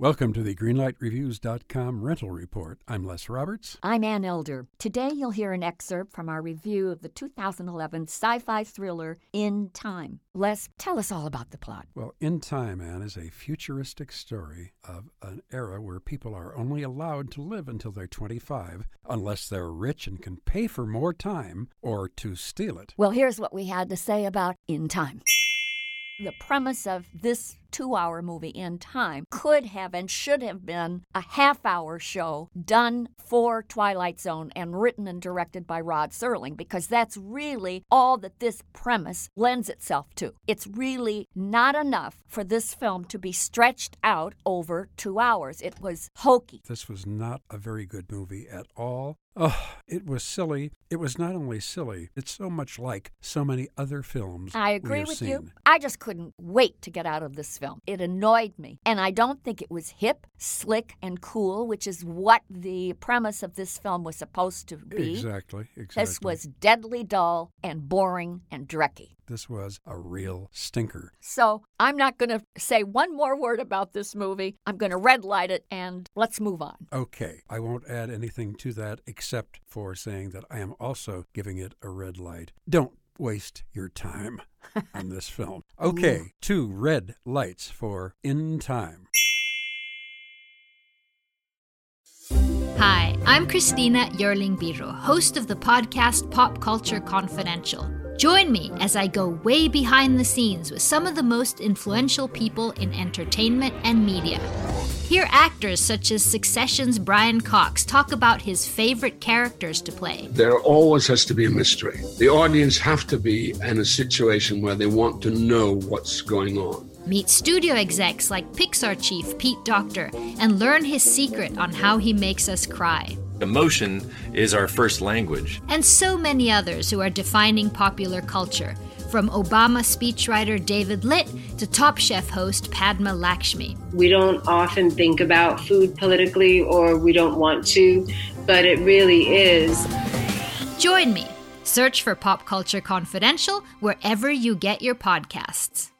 [0.00, 2.78] Welcome to the GreenlightReviews.com rental report.
[2.88, 3.76] I'm Les Roberts.
[3.82, 4.66] I'm Ann Elder.
[4.78, 9.68] Today you'll hear an excerpt from our review of the 2011 sci fi thriller In
[9.74, 10.20] Time.
[10.32, 11.84] Les, tell us all about the plot.
[11.94, 16.82] Well, In Time, Ann, is a futuristic story of an era where people are only
[16.82, 21.68] allowed to live until they're 25 unless they're rich and can pay for more time
[21.82, 22.94] or to steal it.
[22.96, 25.20] Well, here's what we had to say about In Time.
[26.24, 31.02] The premise of this two hour movie in time could have and should have been
[31.14, 36.56] a half hour show done for Twilight Zone and written and directed by Rod Serling
[36.56, 40.34] because that's really all that this premise lends itself to.
[40.46, 45.60] It's really not enough for this film to be stretched out over two hours.
[45.60, 46.62] It was hokey.
[46.66, 49.16] This was not a very good movie at all.
[49.36, 50.72] Oh, it was silly.
[50.90, 54.54] It was not only silly, it's so much like so many other films.
[54.54, 55.28] I agree with seen.
[55.28, 55.48] you.
[55.64, 57.80] I just couldn't wait to get out of this film.
[57.86, 58.80] It annoyed me.
[58.84, 63.42] And I don't think it was hip, slick, and cool, which is what the premise
[63.42, 65.12] of this film was supposed to be.
[65.12, 66.02] Exactly, exactly.
[66.02, 69.16] This was deadly dull and boring and drecky.
[69.26, 71.12] This was a real stinker.
[71.20, 74.56] So I'm not going to say one more word about this movie.
[74.66, 76.88] I'm going to red light it and let's move on.
[76.92, 81.58] Okay, I won't add anything to that except for saying that I am also giving
[81.58, 82.50] it a red light.
[82.68, 84.40] Don't waste your time
[84.94, 85.62] on this film.
[85.80, 89.08] Okay, two red lights for In Time.
[92.78, 97.88] Hi, I'm Christina Yerling Biro, host of the podcast Pop Culture Confidential.
[98.16, 102.28] Join me as I go way behind the scenes with some of the most influential
[102.28, 104.38] people in entertainment and media.
[105.10, 110.28] Hear actors such as Succession's Brian Cox talk about his favorite characters to play.
[110.30, 112.00] There always has to be a mystery.
[112.18, 116.58] The audience have to be in a situation where they want to know what's going
[116.58, 116.88] on.
[117.06, 122.12] Meet studio execs like Pixar chief Pete Docter and learn his secret on how he
[122.12, 123.16] makes us cry.
[123.40, 125.60] Emotion is our first language.
[125.70, 128.76] And so many others who are defining popular culture,
[129.10, 131.28] from Obama speechwriter David Litt
[131.58, 133.76] to Top Chef host Padma Lakshmi.
[133.92, 138.06] We don't often think about food politically, or we don't want to,
[138.46, 139.86] but it really is.
[140.78, 141.26] Join me.
[141.64, 145.90] Search for Pop Culture Confidential wherever you get your podcasts.